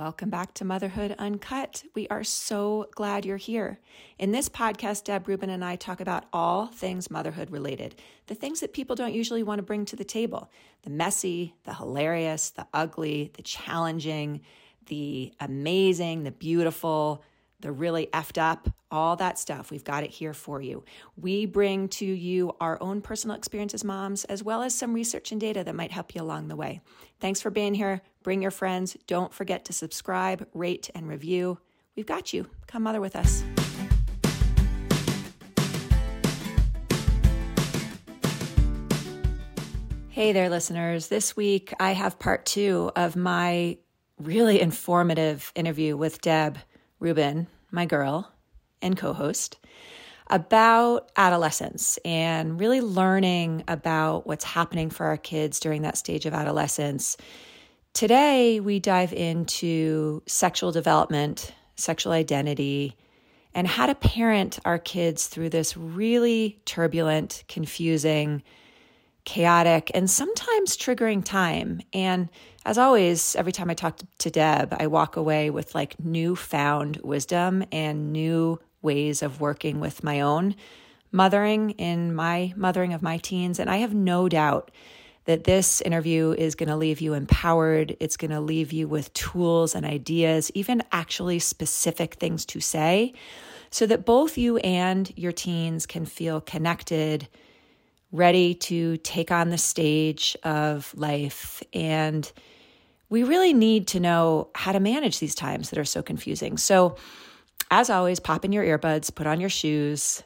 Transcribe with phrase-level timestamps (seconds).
[0.00, 1.84] Welcome back to Motherhood Uncut.
[1.94, 3.80] We are so glad you're here.
[4.18, 8.60] In this podcast, Deb Rubin and I talk about all things motherhood related, the things
[8.60, 10.50] that people don't usually want to bring to the table
[10.84, 14.40] the messy, the hilarious, the ugly, the challenging,
[14.86, 17.22] the amazing, the beautiful,
[17.60, 19.70] the really effed up, all that stuff.
[19.70, 20.84] We've got it here for you.
[21.16, 25.40] We bring to you our own personal experiences, moms, as well as some research and
[25.40, 26.80] data that might help you along the way.
[27.20, 28.02] Thanks for being here.
[28.22, 28.96] Bring your friends.
[29.06, 31.58] Don't forget to subscribe, rate, and review.
[31.96, 32.48] We've got you.
[32.66, 33.44] Come mother with us.
[40.08, 41.08] Hey there, listeners.
[41.08, 43.78] This week I have part two of my
[44.18, 46.58] really informative interview with Deb
[47.00, 48.30] Rubin, my girl
[48.82, 49.58] and co host,
[50.28, 56.34] about adolescence and really learning about what's happening for our kids during that stage of
[56.34, 57.16] adolescence.
[57.94, 62.96] Today, we dive into sexual development, sexual identity,
[63.54, 68.44] and how to parent our kids through this really turbulent, confusing,
[69.24, 71.80] chaotic, and sometimes triggering time.
[71.92, 72.28] And
[72.64, 77.64] as always, every time I talk to Deb, I walk away with like newfound wisdom
[77.72, 80.54] and new ways of working with my own
[81.12, 83.58] mothering in my mothering of my teens.
[83.58, 84.70] And I have no doubt
[85.24, 87.96] that this interview is going to leave you empowered.
[88.00, 93.12] It's going to leave you with tools and ideas, even actually specific things to say,
[93.70, 97.28] so that both you and your teens can feel connected
[98.12, 101.62] ready to take on the stage of life.
[101.72, 102.30] And
[103.08, 106.56] we really need to know how to manage these times that are so confusing.
[106.56, 106.96] So,
[107.70, 110.24] as always, pop in your earbuds, put on your shoes,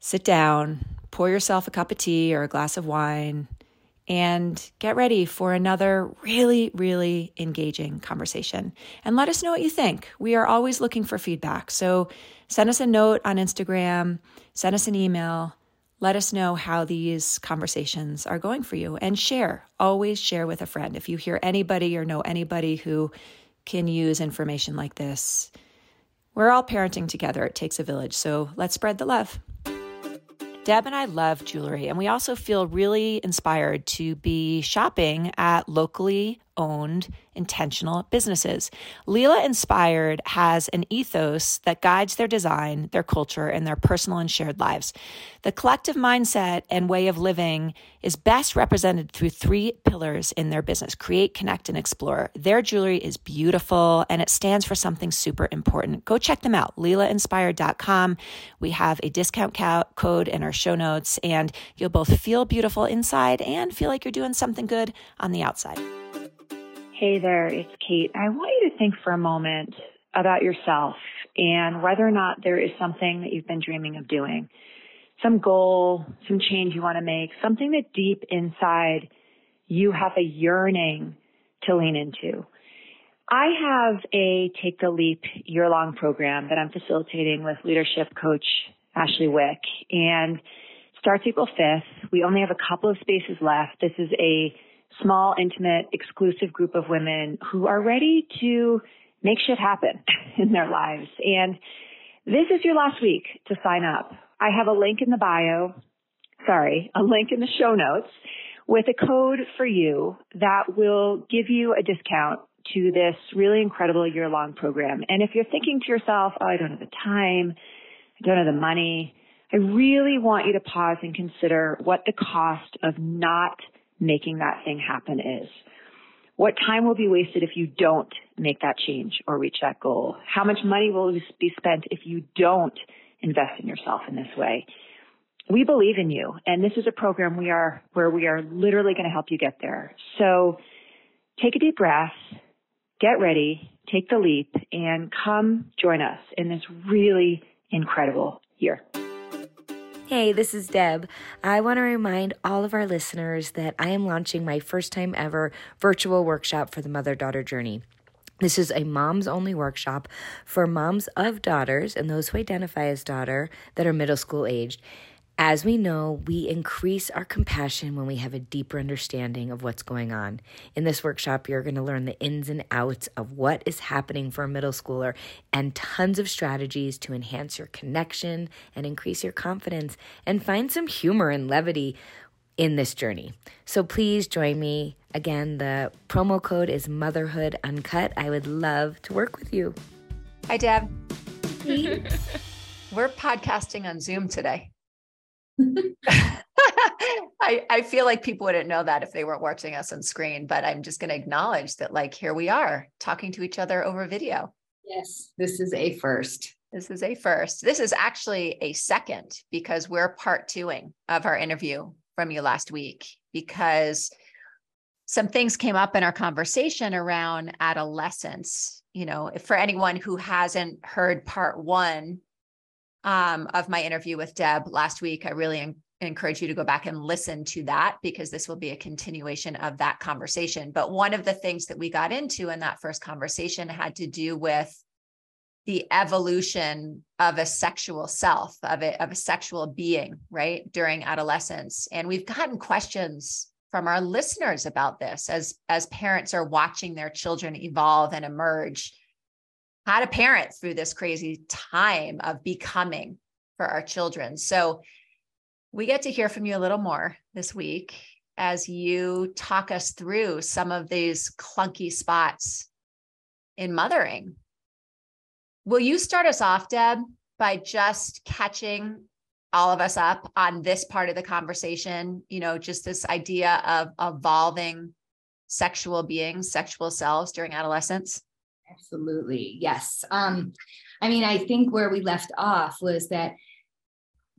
[0.00, 3.46] sit down, pour yourself a cup of tea or a glass of wine,
[4.08, 8.72] and get ready for another really, really engaging conversation.
[9.04, 10.08] And let us know what you think.
[10.18, 11.70] We are always looking for feedback.
[11.70, 12.08] So,
[12.48, 14.18] send us a note on Instagram,
[14.54, 15.54] send us an email
[16.00, 19.68] let us know how these conversations are going for you and share.
[19.78, 20.96] Always share with a friend.
[20.96, 23.12] If you hear anybody or know anybody who
[23.66, 25.52] can use information like this,
[26.34, 27.44] we're all parenting together.
[27.44, 28.14] It takes a village.
[28.14, 29.38] So let's spread the love.
[30.64, 35.68] Deb and I love jewelry, and we also feel really inspired to be shopping at
[35.68, 38.70] locally owned intentional businesses.
[39.06, 44.30] Leela Inspired has an ethos that guides their design, their culture, and their personal and
[44.30, 44.92] shared lives.
[45.42, 50.62] The collective mindset and way of living is best represented through three pillars in their
[50.62, 52.30] business create, connect, and explore.
[52.34, 56.04] Their jewelry is beautiful and it stands for something super important.
[56.04, 58.16] Go check them out, leelainspired.com.
[58.58, 59.54] We have a discount
[59.94, 64.12] code in our show notes, and you'll both feel beautiful inside and feel like you're
[64.12, 65.78] doing something good on the outside.
[67.00, 68.10] Hey there, it's Kate.
[68.14, 69.74] I want you to think for a moment
[70.14, 70.96] about yourself
[71.34, 74.50] and whether or not there is something that you've been dreaming of doing.
[75.22, 79.08] Some goal, some change you want to make, something that deep inside
[79.66, 81.16] you have a yearning
[81.62, 82.44] to lean into.
[83.30, 88.44] I have a Take the Leap year long program that I'm facilitating with leadership coach
[88.94, 90.38] Ashley Wick and
[90.98, 92.10] starts April 5th.
[92.12, 93.80] We only have a couple of spaces left.
[93.80, 94.54] This is a
[95.02, 98.80] small, intimate, exclusive group of women who are ready to
[99.22, 100.02] make shit happen
[100.38, 101.08] in their lives.
[101.24, 101.56] And
[102.26, 104.12] this is your last week to sign up.
[104.40, 105.74] I have a link in the bio,
[106.46, 108.08] sorry, a link in the show notes
[108.66, 112.40] with a code for you that will give you a discount
[112.74, 115.02] to this really incredible year long program.
[115.08, 117.54] And if you're thinking to yourself, oh, I don't have the time,
[118.22, 119.14] I don't have the money,
[119.52, 123.56] I really want you to pause and consider what the cost of not
[124.00, 125.48] making that thing happen is.
[126.36, 130.16] What time will be wasted if you don't make that change or reach that goal?
[130.26, 132.72] How much money will be spent if you don't
[133.20, 134.64] invest in yourself in this way?
[135.50, 138.94] We believe in you and this is a program we are where we are literally
[138.94, 139.94] going to help you get there.
[140.18, 140.56] So
[141.42, 142.12] take a deep breath,
[143.00, 148.82] get ready, take the leap and come join us in this really incredible year.
[150.10, 151.08] Hey, this is Deb.
[151.44, 155.14] I want to remind all of our listeners that I am launching my first time
[155.16, 157.82] ever virtual workshop for the mother daughter journey.
[158.40, 160.08] This is a moms only workshop
[160.44, 164.82] for moms of daughters and those who identify as daughter that are middle school aged.
[165.42, 169.82] As we know, we increase our compassion when we have a deeper understanding of what's
[169.82, 170.40] going on.
[170.76, 174.30] In this workshop, you're going to learn the ins and outs of what is happening
[174.30, 175.14] for a middle schooler
[175.50, 179.96] and tons of strategies to enhance your connection and increase your confidence
[180.26, 181.96] and find some humor and levity
[182.58, 183.32] in this journey.
[183.64, 184.98] So please join me.
[185.14, 188.12] Again, the promo code is Motherhood Uncut.
[188.14, 189.74] I would love to work with you.
[190.48, 190.90] Hi, Deb.
[192.92, 194.70] We're podcasting on Zoom today.
[197.40, 200.46] I, I feel like people wouldn't know that if they weren't watching us on screen,
[200.46, 203.84] but I'm just going to acknowledge that, like, here we are talking to each other
[203.84, 204.52] over video.
[204.84, 206.54] Yes, this is a first.
[206.72, 207.64] This is a first.
[207.64, 212.70] This is actually a second because we're part twoing of our interview from you last
[212.70, 214.10] week because
[215.06, 218.82] some things came up in our conversation around adolescence.
[218.92, 222.18] You know, for anyone who hasn't heard part one
[223.04, 226.64] um, of my interview with Deb last week, I really en- encourage you to go
[226.64, 230.70] back and listen to that because this will be a continuation of that conversation.
[230.70, 234.06] But one of the things that we got into in that first conversation had to
[234.06, 234.74] do with
[235.66, 241.86] the evolution of a sexual self of a, of a sexual being right during adolescence
[241.92, 247.10] and we've gotten questions from our listeners about this as as parents are watching their
[247.10, 248.94] children evolve and emerge
[249.90, 253.18] how to parent through this crazy time of becoming
[253.56, 254.82] for our children so
[255.72, 257.94] we get to hear from you a little more this week
[258.36, 262.68] as you talk us through some of these clunky spots
[263.56, 264.36] in mothering
[265.66, 266.98] Will you start us off, Deb,
[267.38, 269.04] by just catching
[269.52, 272.22] all of us up on this part of the conversation?
[272.28, 274.94] You know, just this idea of evolving
[275.48, 278.22] sexual beings, sexual selves during adolescence?
[278.70, 279.58] Absolutely.
[279.60, 280.04] Yes.
[280.10, 280.52] Um,
[281.00, 283.34] I mean, I think where we left off was that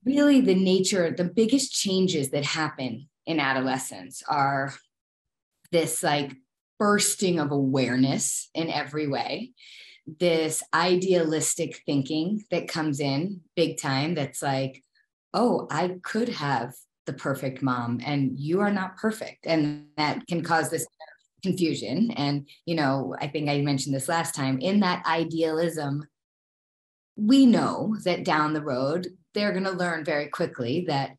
[0.06, 4.74] really the nature, the biggest changes that happen in adolescence are
[5.72, 6.34] this like
[6.80, 9.52] bursting of awareness in every way
[10.20, 14.84] this idealistic thinking that comes in big time that's like,
[15.34, 16.74] oh, I could have
[17.06, 19.46] the perfect mom and you are not perfect.
[19.46, 20.86] And that can cause this
[21.44, 22.12] confusion.
[22.12, 26.06] And, you know, I think I mentioned this last time in that idealism,
[27.16, 31.12] we know that down the road, they're going to learn very quickly that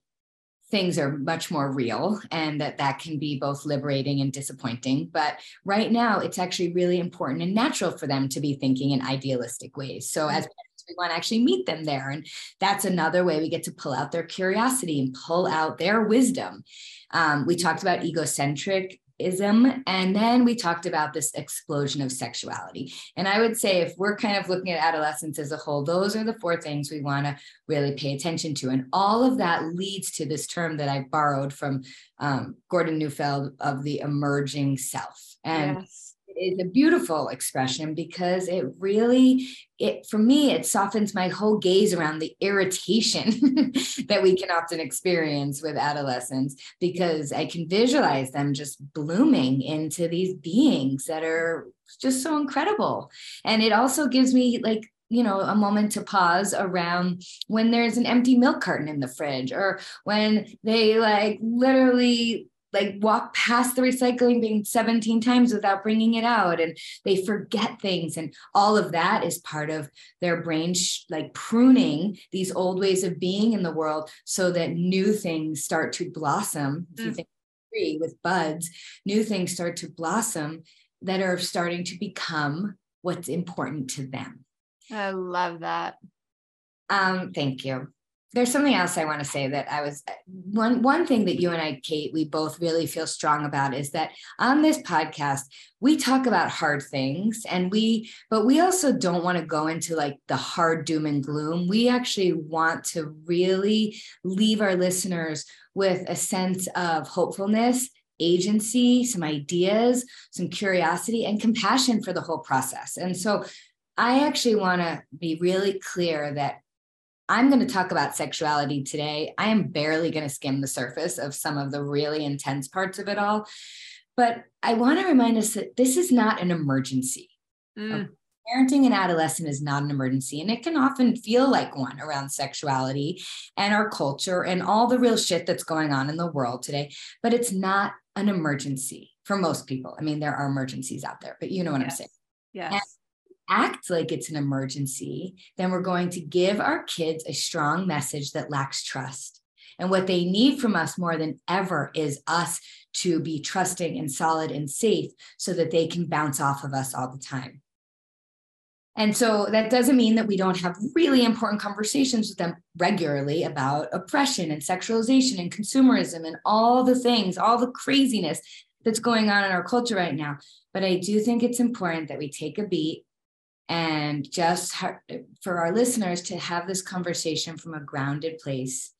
[0.70, 5.10] things are much more real and that that can be both liberating and disappointing.
[5.12, 9.02] But right now it's actually really important and natural for them to be thinking in
[9.02, 10.10] idealistic ways.
[10.10, 12.10] So as parents we want to actually meet them there.
[12.10, 12.26] And
[12.58, 16.64] that's another way we get to pull out their curiosity and pull out their wisdom.
[17.12, 19.82] Um, we talked about egocentric ism.
[19.86, 22.92] And then we talked about this explosion of sexuality.
[23.16, 26.16] And I would say if we're kind of looking at adolescence as a whole, those
[26.16, 27.36] are the four things we want to
[27.68, 28.70] really pay attention to.
[28.70, 31.82] And all of that leads to this term that I borrowed from
[32.18, 35.36] um, Gordon Neufeld of the emerging self.
[35.44, 36.11] And yes
[36.42, 39.48] is a beautiful expression because it really
[39.78, 43.30] it for me it softens my whole gaze around the irritation
[44.08, 50.08] that we can often experience with adolescents because i can visualize them just blooming into
[50.08, 51.66] these beings that are
[52.00, 53.10] just so incredible.
[53.44, 57.98] And it also gives me like you know a moment to pause around when there's
[57.98, 63.76] an empty milk carton in the fridge or when they like literally like walk past
[63.76, 68.76] the recycling bin 17 times without bringing it out and they forget things and all
[68.76, 69.90] of that is part of
[70.20, 74.72] their brain sh- like pruning these old ways of being in the world so that
[74.72, 76.86] new things start to blossom.
[76.94, 77.16] If you mm.
[77.16, 77.28] think
[77.72, 78.70] tree with buds
[79.06, 80.62] new things start to blossom
[81.00, 84.44] that are starting to become what's important to them.
[84.90, 85.96] I love that.
[86.90, 87.88] Um thank you
[88.34, 91.40] there's something else I want to say that I was uh, one one thing that
[91.40, 95.42] you and I, Kate, we both really feel strong about is that on this podcast
[95.80, 99.96] we talk about hard things and we but we also don't want to go into
[99.96, 101.68] like the hard doom and gloom.
[101.68, 107.88] We actually want to really leave our listeners with a sense of hopefulness
[108.20, 112.96] agency, some ideas, some curiosity, and compassion for the whole process.
[112.96, 113.44] And so
[113.96, 116.61] I actually want to be really clear that
[117.32, 119.32] I'm going to talk about sexuality today.
[119.38, 122.98] I am barely going to skim the surface of some of the really intense parts
[122.98, 123.48] of it all.
[124.18, 127.30] But I want to remind us that this is not an emergency.
[127.78, 128.10] Mm.
[128.46, 132.28] Parenting an adolescent is not an emergency, and it can often feel like one around
[132.28, 133.22] sexuality
[133.56, 136.92] and our culture and all the real shit that's going on in the world today.
[137.22, 139.96] But it's not an emergency for most people.
[139.98, 141.92] I mean, there are emergencies out there, but you know what yes.
[141.92, 142.08] I'm saying.
[142.52, 142.72] Yes.
[142.72, 142.82] And
[143.48, 148.32] act like it's an emergency, then we're going to give our kids a strong message
[148.32, 149.40] that lacks trust.
[149.78, 152.60] And what they need from us more than ever is us
[152.94, 156.94] to be trusting and solid and safe so that they can bounce off of us
[156.94, 157.62] all the time.
[158.94, 163.44] And so that doesn't mean that we don't have really important conversations with them regularly
[163.44, 168.40] about oppression and sexualization and consumerism and all the things, all the craziness
[168.84, 170.36] that's going on in our culture right now.
[170.74, 173.04] But I do think it's important that we take a beat
[173.68, 174.74] and just
[175.42, 178.92] for our listeners to have this conversation from a grounded place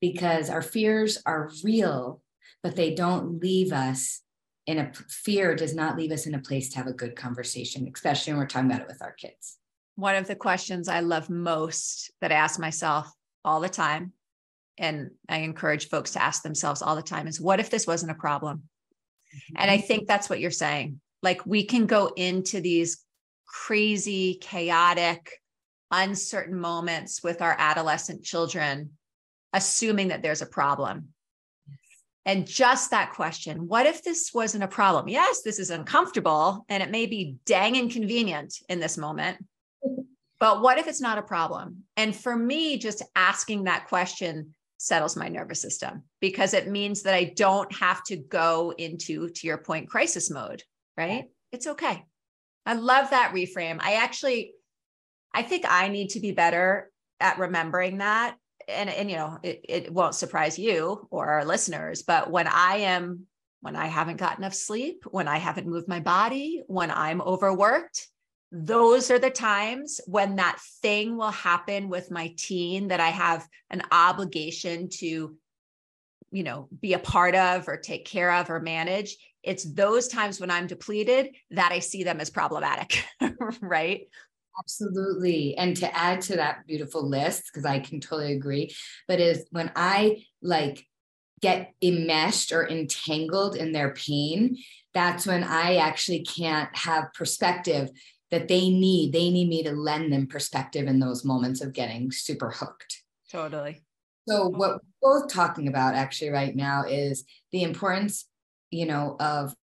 [0.00, 2.22] because our fears are real,
[2.62, 4.20] but they don't leave us
[4.66, 7.90] in a fear does not leave us in a place to have a good conversation,
[7.92, 9.58] especially when we're talking about it with our kids.
[9.96, 13.12] One of the questions I love most that I ask myself
[13.44, 14.12] all the time,
[14.78, 18.12] and I encourage folks to ask themselves all the time is what if this wasn't
[18.12, 18.62] a problem?
[19.34, 19.54] Mm-hmm.
[19.58, 21.00] And I think that's what you're saying.
[21.22, 23.04] Like we can go into these
[23.52, 25.40] crazy, chaotic,
[25.90, 28.90] uncertain moments with our adolescent children,
[29.52, 31.08] assuming that there's a problem.
[32.24, 35.08] And just that question what if this wasn't a problem?
[35.08, 39.44] Yes, this is uncomfortable and it may be dang inconvenient in this moment,
[40.40, 41.84] but what if it's not a problem?
[41.96, 47.14] And for me, just asking that question settles my nervous system because it means that
[47.14, 50.62] I don't have to go into, to your point, crisis mode,
[50.96, 51.26] right?
[51.52, 52.04] It's okay.
[52.64, 53.78] I love that reframe.
[53.80, 54.52] I actually,
[55.34, 56.90] I think I need to be better
[57.20, 58.36] at remembering that.
[58.68, 62.76] And, and you know, it, it won't surprise you or our listeners, but when I
[62.78, 63.26] am,
[63.60, 68.06] when I haven't got enough sleep, when I haven't moved my body, when I'm overworked,
[68.52, 73.48] those are the times when that thing will happen with my teen that I have
[73.70, 75.34] an obligation to,
[76.30, 79.16] you know, be a part of or take care of or manage.
[79.42, 83.04] It's those times when I'm depleted that I see them as problematic,
[83.60, 84.06] right?
[84.58, 85.56] Absolutely.
[85.56, 88.74] And to add to that beautiful list, because I can totally agree,
[89.08, 90.86] but is when I like
[91.40, 94.56] get enmeshed or entangled in their pain,
[94.94, 97.90] that's when I actually can't have perspective
[98.30, 99.12] that they need.
[99.12, 103.02] They need me to lend them perspective in those moments of getting super hooked.
[103.30, 103.82] Totally.
[104.28, 108.26] So, what we're both talking about actually right now is the importance
[108.72, 109.54] you know, of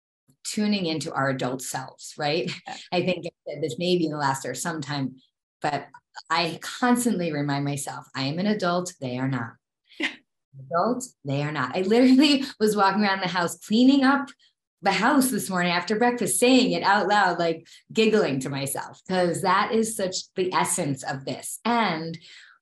[0.46, 2.50] tuning into our adult selves, right?
[2.68, 2.76] Yeah.
[2.92, 3.26] I think
[3.62, 5.16] this may be in the last or sometime,
[5.62, 5.88] but
[6.30, 9.52] I constantly remind myself, I am an adult, they are not.
[10.00, 11.76] adult, they are not.
[11.76, 14.30] I literally was walking around the house cleaning up
[14.82, 19.42] the house this morning after breakfast, saying it out loud, like giggling to myself, because
[19.42, 21.60] that is such the essence of this.
[21.66, 22.18] And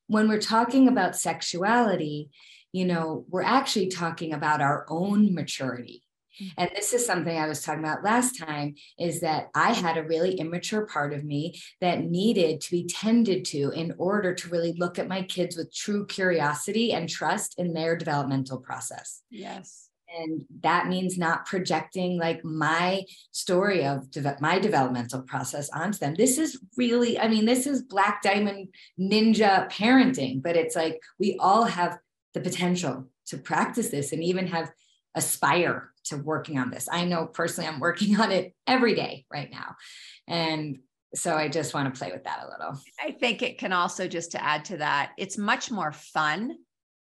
[0.08, 2.30] when we're talking about sexuality,
[2.72, 6.04] you know, we're actually talking about our own maturity.
[6.42, 6.62] Mm-hmm.
[6.62, 10.04] And this is something I was talking about last time is that I had a
[10.04, 14.74] really immature part of me that needed to be tended to in order to really
[14.78, 19.22] look at my kids with true curiosity and trust in their developmental process.
[19.30, 19.90] Yes.
[20.18, 26.16] And that means not projecting like my story of de- my developmental process onto them.
[26.16, 31.38] This is really, I mean, this is black diamond ninja parenting, but it's like we
[31.40, 32.00] all have
[32.34, 34.72] the potential to practice this and even have
[35.18, 36.88] aspire to working on this.
[36.90, 39.76] I know personally I'm working on it every day right now.
[40.28, 40.80] And
[41.16, 42.80] so I just want to play with that a little.
[43.04, 46.56] I think it can also just to add to that, it's much more fun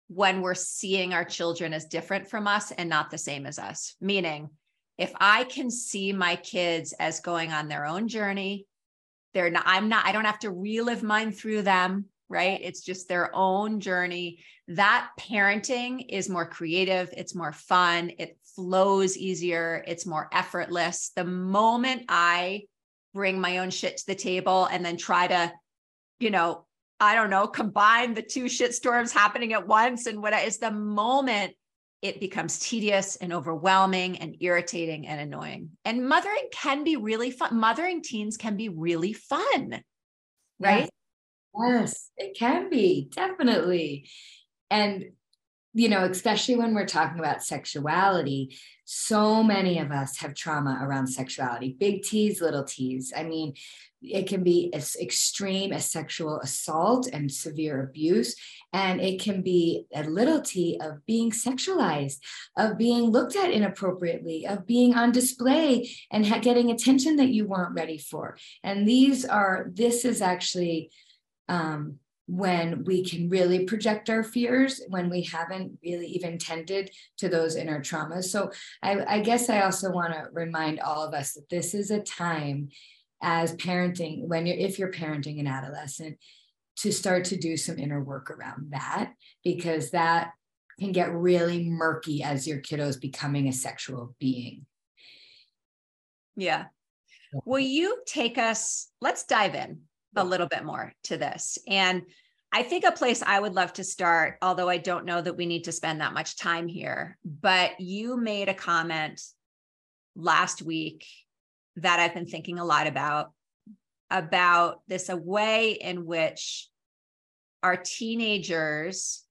[0.09, 3.95] when we're seeing our children as different from us and not the same as us.
[4.01, 4.51] Meaning,
[4.99, 8.67] if I can see my kids as going on their own journey,
[9.35, 12.61] they're not, I'm not, I don't have to relive mine through them right?
[12.63, 14.39] It's just their own journey.
[14.69, 21.11] That parenting is more creative, it's more fun, it flows easier, it's more effortless.
[21.17, 22.63] The moment I
[23.13, 25.53] bring my own shit to the table and then try to,
[26.21, 26.67] you know,
[27.01, 30.71] I don't know, combine the two shit storms happening at once and what is the
[30.71, 31.55] moment
[32.03, 35.71] it becomes tedious and overwhelming and irritating and annoying.
[35.85, 37.59] And mothering can be really fun.
[37.59, 39.83] Mothering teens can be really fun,
[40.61, 40.89] right?
[41.59, 44.09] Yes, it can be, definitely.
[44.71, 45.07] And,
[45.75, 51.07] you know, especially when we're talking about sexuality, so many of us have trauma around
[51.07, 53.13] sexuality, big T's, little T's.
[53.17, 53.55] I mean,
[54.03, 58.35] it can be as extreme as sexual assault and severe abuse.
[58.73, 62.19] And it can be a little t of being sexualized,
[62.57, 67.75] of being looked at inappropriately, of being on display and getting attention that you weren't
[67.75, 68.39] ready for.
[68.63, 70.91] And these are, this is actually
[71.51, 76.89] um, when we can really project our fears when we haven't really even tended
[77.19, 78.25] to those inner traumas.
[78.25, 78.53] So
[78.83, 82.01] I, I guess I also want to remind all of us that this is a
[82.01, 82.69] time
[83.21, 86.19] as parenting, when you're if you're parenting an adolescent,
[86.77, 90.31] to start to do some inner work around that because that
[90.79, 94.65] can get really murky as your kiddo is becoming a sexual being.
[96.37, 96.67] Yeah.
[97.45, 98.89] Will you take us?
[99.01, 99.81] Let's dive in
[100.17, 101.59] a little bit more to this.
[101.67, 102.03] And
[102.53, 105.47] I think a place I would love to start, although I don't know that we
[105.47, 109.23] need to spend that much time here, but you made a comment
[110.17, 111.07] last week
[111.77, 113.33] that I've been thinking a lot about
[114.11, 116.69] about this a way in which
[117.63, 119.23] our teenagers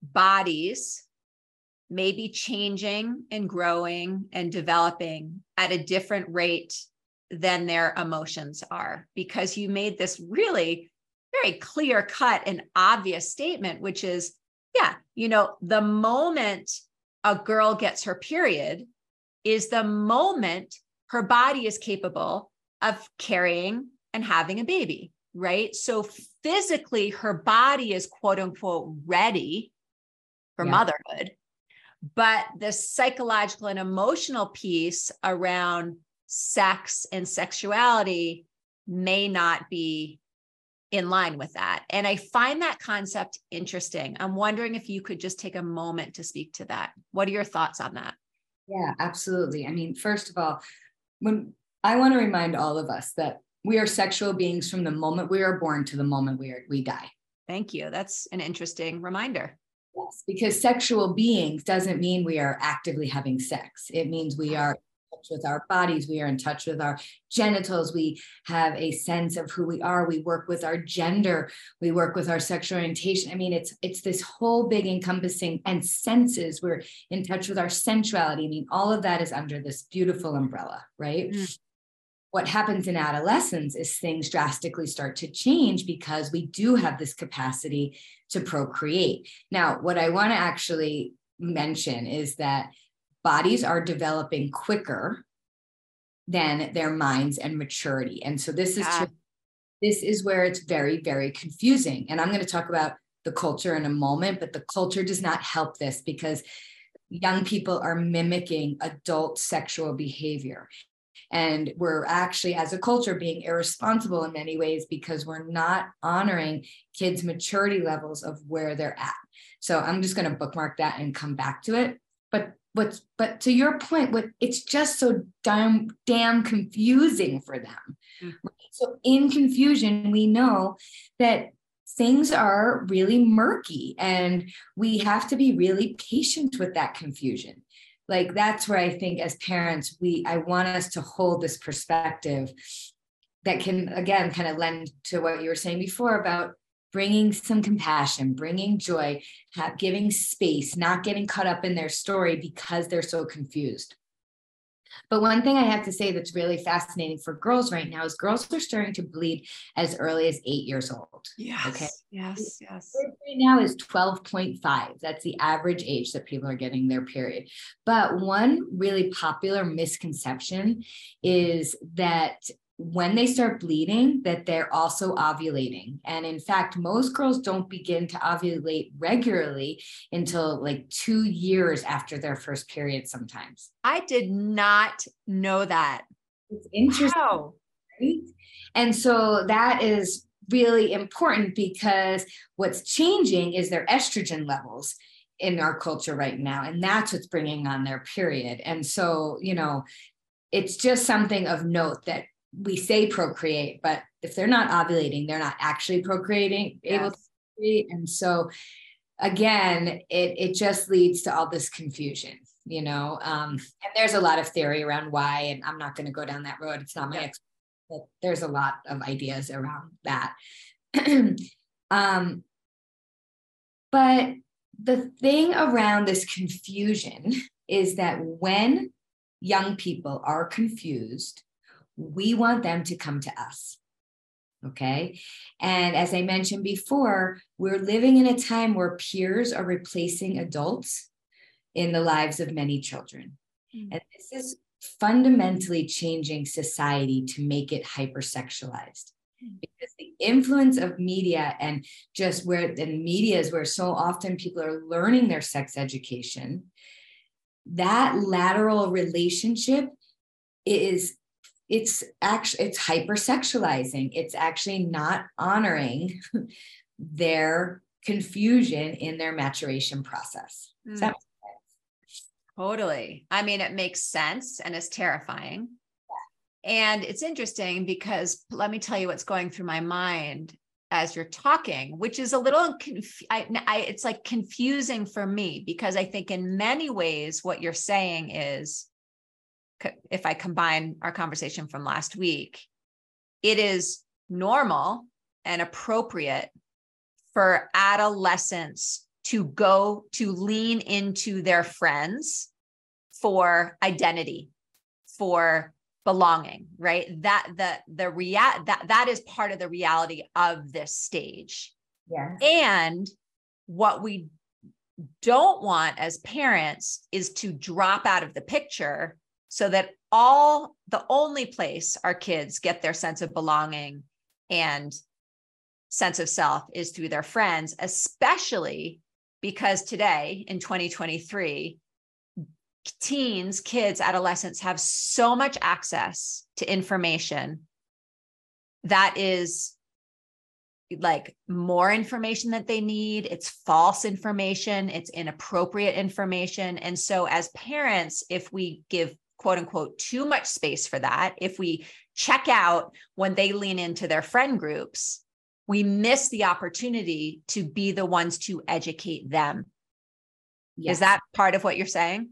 [0.00, 1.04] bodies
[1.90, 6.74] may be changing and growing and developing at a different rate
[7.32, 10.90] than their emotions are because you made this really
[11.42, 14.34] very clear cut and obvious statement which is
[14.74, 16.70] yeah you know the moment
[17.24, 18.86] a girl gets her period
[19.44, 20.74] is the moment
[21.06, 25.74] her body is capable of carrying and having a baby, right?
[25.74, 26.06] So
[26.42, 29.72] physically, her body is quote unquote ready
[30.56, 30.70] for yeah.
[30.70, 31.32] motherhood.
[32.14, 35.98] But the psychological and emotional piece around
[36.34, 38.46] sex and sexuality
[38.86, 40.18] may not be
[40.90, 41.84] in line with that.
[41.90, 44.16] And I find that concept interesting.
[44.18, 46.92] I'm wondering if you could just take a moment to speak to that.
[47.10, 48.14] What are your thoughts on that?
[48.66, 49.66] Yeah, absolutely.
[49.66, 50.62] I mean, first of all,
[51.20, 51.52] when
[51.84, 55.30] I want to remind all of us that we are sexual beings from the moment
[55.30, 57.10] we are born to the moment we are we die.
[57.46, 57.90] Thank you.
[57.90, 59.58] That's an interesting reminder.
[59.94, 63.90] Yes, because sexual beings doesn't mean we are actively having sex.
[63.92, 64.78] It means we are
[65.30, 66.08] with our bodies.
[66.08, 66.98] We are in touch with our
[67.30, 67.94] genitals.
[67.94, 70.06] We have a sense of who we are.
[70.06, 71.50] We work with our gender.
[71.80, 73.32] We work with our sexual orientation.
[73.32, 76.60] I mean it's it's this whole big encompassing and senses.
[76.62, 78.46] We're in touch with our sensuality.
[78.46, 81.30] I mean all of that is under this beautiful umbrella right?
[81.32, 81.58] Mm.
[82.30, 87.12] What happens in adolescence is things drastically start to change because we do have this
[87.12, 87.98] capacity
[88.30, 89.28] to procreate.
[89.50, 92.70] Now, what I want to actually mention is that
[93.24, 95.24] bodies are developing quicker
[96.28, 98.22] than their minds and maturity.
[98.24, 99.06] And so this is yeah.
[99.80, 102.06] this is where it's very very confusing.
[102.08, 102.92] And I'm going to talk about
[103.24, 106.42] the culture in a moment, but the culture does not help this because
[107.08, 110.68] young people are mimicking adult sexual behavior.
[111.30, 116.66] And we're actually, as a culture, being irresponsible in many ways because we're not honoring
[116.94, 119.14] kids' maturity levels of where they're at.
[119.60, 121.98] So I'm just going to bookmark that and come back to it.
[122.30, 127.96] But what's but to your point, what it's just so damn damn confusing for them.
[128.22, 128.48] Mm-hmm.
[128.70, 130.76] So in confusion, we know
[131.18, 131.50] that
[131.96, 137.62] things are really murky and we have to be really patient with that confusion
[138.08, 142.50] like that's where i think as parents we i want us to hold this perspective
[143.44, 146.54] that can again kind of lend to what you were saying before about
[146.92, 149.20] bringing some compassion bringing joy
[149.54, 153.94] have, giving space not getting caught up in their story because they're so confused
[155.10, 158.14] but one thing I have to say that's really fascinating for girls right now is
[158.14, 161.26] girls are starting to bleed as early as eight years old.
[161.36, 161.66] Yes.
[161.66, 161.88] Okay.
[162.10, 162.58] Yes.
[162.60, 162.92] Yes.
[162.94, 165.00] Right now is 12.5.
[165.00, 167.48] That's the average age that people are getting their period.
[167.84, 170.84] But one really popular misconception
[171.22, 172.36] is that
[172.84, 175.98] when they start bleeding that they're also ovulating.
[176.04, 182.18] And in fact most girls don't begin to ovulate regularly until like 2 years after
[182.18, 183.70] their first period sometimes.
[183.84, 186.02] I did not know that.
[186.50, 187.54] It's interesting wow.
[188.00, 188.20] right?
[188.74, 194.96] And so that is really important because what's changing is their estrogen levels
[195.38, 198.60] in our culture right now and that's what's bringing on their period.
[198.64, 199.84] And so you know
[200.50, 202.24] it's just something of note that
[202.58, 207.00] we say procreate, but if they're not ovulating, they're not actually procreating, yes.
[207.00, 207.16] able to
[207.56, 207.86] procreate.
[207.90, 208.50] And so
[209.18, 213.18] again, it it just leads to all this confusion, you know.
[213.22, 216.24] Um, and there's a lot of theory around why, and I'm not going to go
[216.24, 216.82] down that road.
[216.82, 217.30] It's not my yeah.
[217.88, 220.34] But there's a lot of ideas around that.
[221.90, 222.44] um,
[223.90, 224.34] but
[224.82, 227.32] the thing around this confusion
[227.68, 228.92] is that when
[229.40, 231.42] young people are confused,
[231.96, 233.78] we want them to come to us.
[234.64, 235.20] Okay.
[235.60, 241.10] And as I mentioned before, we're living in a time where peers are replacing adults
[241.74, 243.38] in the lives of many children.
[243.74, 243.88] Mm.
[243.92, 244.56] And this is
[245.00, 249.12] fundamentally changing society to make it hypersexualized.
[249.42, 249.58] Mm.
[249.60, 254.62] Because the influence of media and just where the media is where so often people
[254.62, 256.70] are learning their sex education,
[257.66, 259.88] that lateral relationship
[260.64, 261.16] is
[261.72, 264.10] it's actually it's hypersexualizing.
[264.12, 266.20] It's actually not honoring
[266.98, 270.70] their confusion in their maturation process.
[270.86, 271.14] Mm.
[272.58, 273.26] totally.
[273.30, 275.70] I mean it makes sense and it's terrifying.
[276.62, 280.54] And it's interesting because let me tell you what's going through my mind
[280.90, 285.64] as you're talking, which is a little, conf- I, I, it's like confusing for me
[285.66, 288.86] because I think in many ways what you're saying is,
[290.10, 292.60] if I combine our conversation from last week,
[293.42, 295.06] it is normal
[295.44, 296.50] and appropriate
[297.34, 302.48] for adolescents to go to lean into their friends
[303.20, 304.50] for identity
[305.18, 305.72] for
[306.04, 307.22] belonging right?
[307.22, 311.72] That the the rea- that that is part of the reality of this stage.
[312.10, 313.06] Yeah and
[313.66, 314.26] what we
[315.22, 319.16] don't want as parents is to drop out of the picture
[319.54, 324.02] so that all the only place our kids get their sense of belonging
[324.48, 324.94] and
[325.90, 328.98] sense of self is through their friends especially
[329.42, 331.76] because today in 2023
[333.00, 337.60] teens, kids, adolescents have so much access to information
[338.84, 339.74] that is
[340.98, 343.26] like more information that they need.
[343.30, 346.78] It's false information, it's inappropriate information.
[346.78, 351.58] And so, as parents, if we give quote unquote too much space for that, if
[351.58, 355.24] we check out when they lean into their friend groups,
[355.66, 359.66] we miss the opportunity to be the ones to educate them.
[360.76, 360.94] Yes.
[360.94, 362.30] Is that part of what you're saying?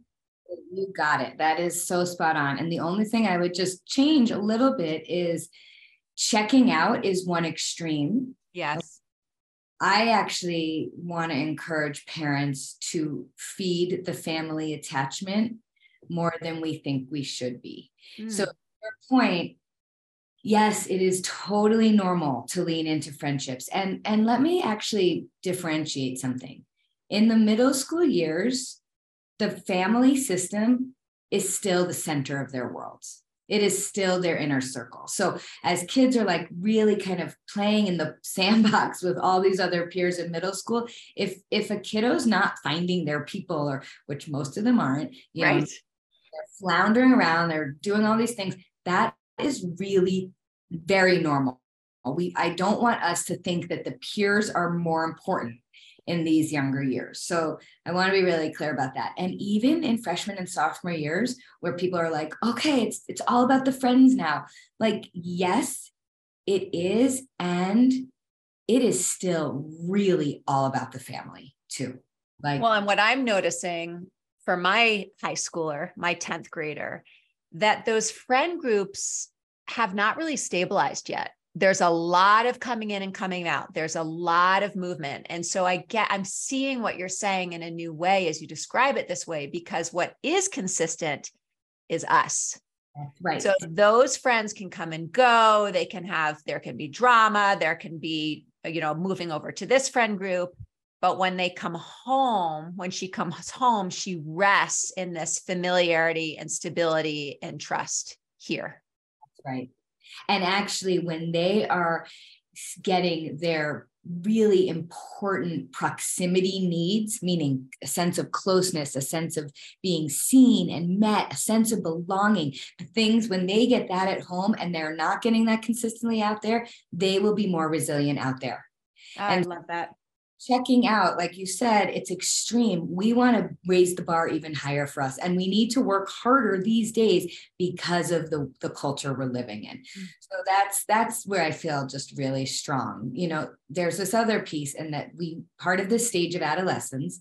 [0.73, 1.39] You got it.
[1.39, 2.59] That is so spot on.
[2.59, 5.49] And the only thing I would just change a little bit is
[6.17, 8.35] checking out is one extreme.
[8.53, 9.01] Yes.
[9.81, 15.57] I actually want to encourage parents to feed the family attachment
[16.11, 17.91] more than we think we should be.
[18.19, 18.31] Mm.
[18.31, 19.57] So, your point,
[20.43, 23.69] yes, it is totally normal to lean into friendships.
[23.69, 26.65] And, and let me actually differentiate something.
[27.09, 28.81] In the middle school years,
[29.39, 30.95] the family system
[31.31, 33.23] is still the center of their worlds.
[33.49, 35.09] It is still their inner circle.
[35.09, 39.59] So as kids are like really kind of playing in the sandbox with all these
[39.59, 44.29] other peers in middle school, if if a kiddo's not finding their people, or which
[44.29, 45.61] most of them aren't, you right.
[45.61, 45.67] know,
[46.59, 48.57] floundering around, they're doing all these things.
[48.85, 50.33] That is really
[50.71, 51.61] very normal.
[52.05, 55.57] We I don't want us to think that the peers are more important
[56.07, 57.23] in these younger years.
[57.23, 59.13] So I want to be really clear about that.
[59.19, 63.45] And even in freshman and sophomore years, where people are like, okay, it's it's all
[63.45, 64.47] about the friends now.
[64.79, 65.91] Like, yes,
[66.47, 67.23] it is.
[67.39, 67.93] And
[68.67, 71.99] it is still really all about the family too.
[72.43, 74.07] Like, well, and what I'm noticing
[74.51, 77.05] for my high schooler, my 10th grader,
[77.53, 79.31] that those friend groups
[79.69, 81.31] have not really stabilized yet.
[81.55, 83.73] There's a lot of coming in and coming out.
[83.75, 85.29] There's a lot of movement.
[85.31, 88.49] And so i get i'm seeing what you're saying in a new way as you
[88.49, 91.31] describe it this way because what is consistent
[91.89, 92.59] is us.
[93.21, 93.41] Right.
[93.41, 95.71] So those friends can come and go.
[95.73, 97.57] They can have there can be drama.
[97.61, 100.57] There can be you know moving over to this friend group
[101.01, 106.51] but when they come home when she comes home she rests in this familiarity and
[106.51, 108.83] stability and trust here
[109.21, 109.71] that's right
[110.29, 112.07] and actually, when they are
[112.83, 113.87] getting their
[114.25, 120.99] really important proximity needs, meaning a sense of closeness, a sense of being seen and
[120.99, 122.55] met, a sense of belonging.
[122.79, 126.43] The things when they get that at home and they're not getting that consistently out
[126.43, 128.65] there, they will be more resilient out there.
[129.19, 129.91] I and love that
[130.41, 132.87] checking out, like you said, it's extreme.
[132.91, 135.19] We want to raise the bar even higher for us.
[135.19, 139.65] And we need to work harder these days because of the, the culture we're living
[139.65, 139.79] in.
[139.79, 140.05] Mm-hmm.
[140.21, 143.11] So that's that's where I feel just really strong.
[143.13, 147.21] You know, there's this other piece, and that we part of this stage of adolescence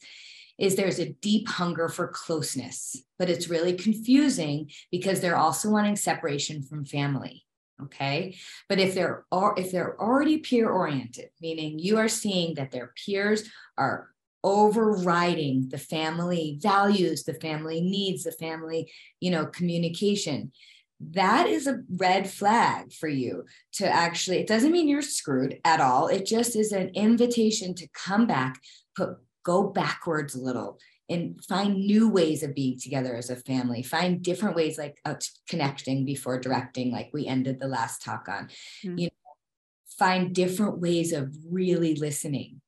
[0.57, 5.95] is there's a deep hunger for closeness, but it's really confusing because they're also wanting
[5.95, 7.45] separation from family
[7.83, 8.37] okay?
[8.67, 13.49] But if they're if they're already peer oriented meaning you are seeing that their peers
[13.77, 14.09] are
[14.43, 18.89] overriding the family values the family needs the family
[19.19, 20.49] you know communication
[20.99, 25.79] that is a red flag for you to actually it doesn't mean you're screwed at
[25.79, 26.07] all.
[26.07, 28.59] It just is an invitation to come back
[28.95, 30.77] put go backwards a little
[31.09, 33.83] and find new ways of being together as a family.
[33.83, 35.17] Find different ways like of
[35.47, 38.49] connecting before directing like we ended the last talk on.
[38.83, 38.97] Mm-hmm.
[38.97, 39.13] you know
[39.97, 42.61] find different ways of really listening.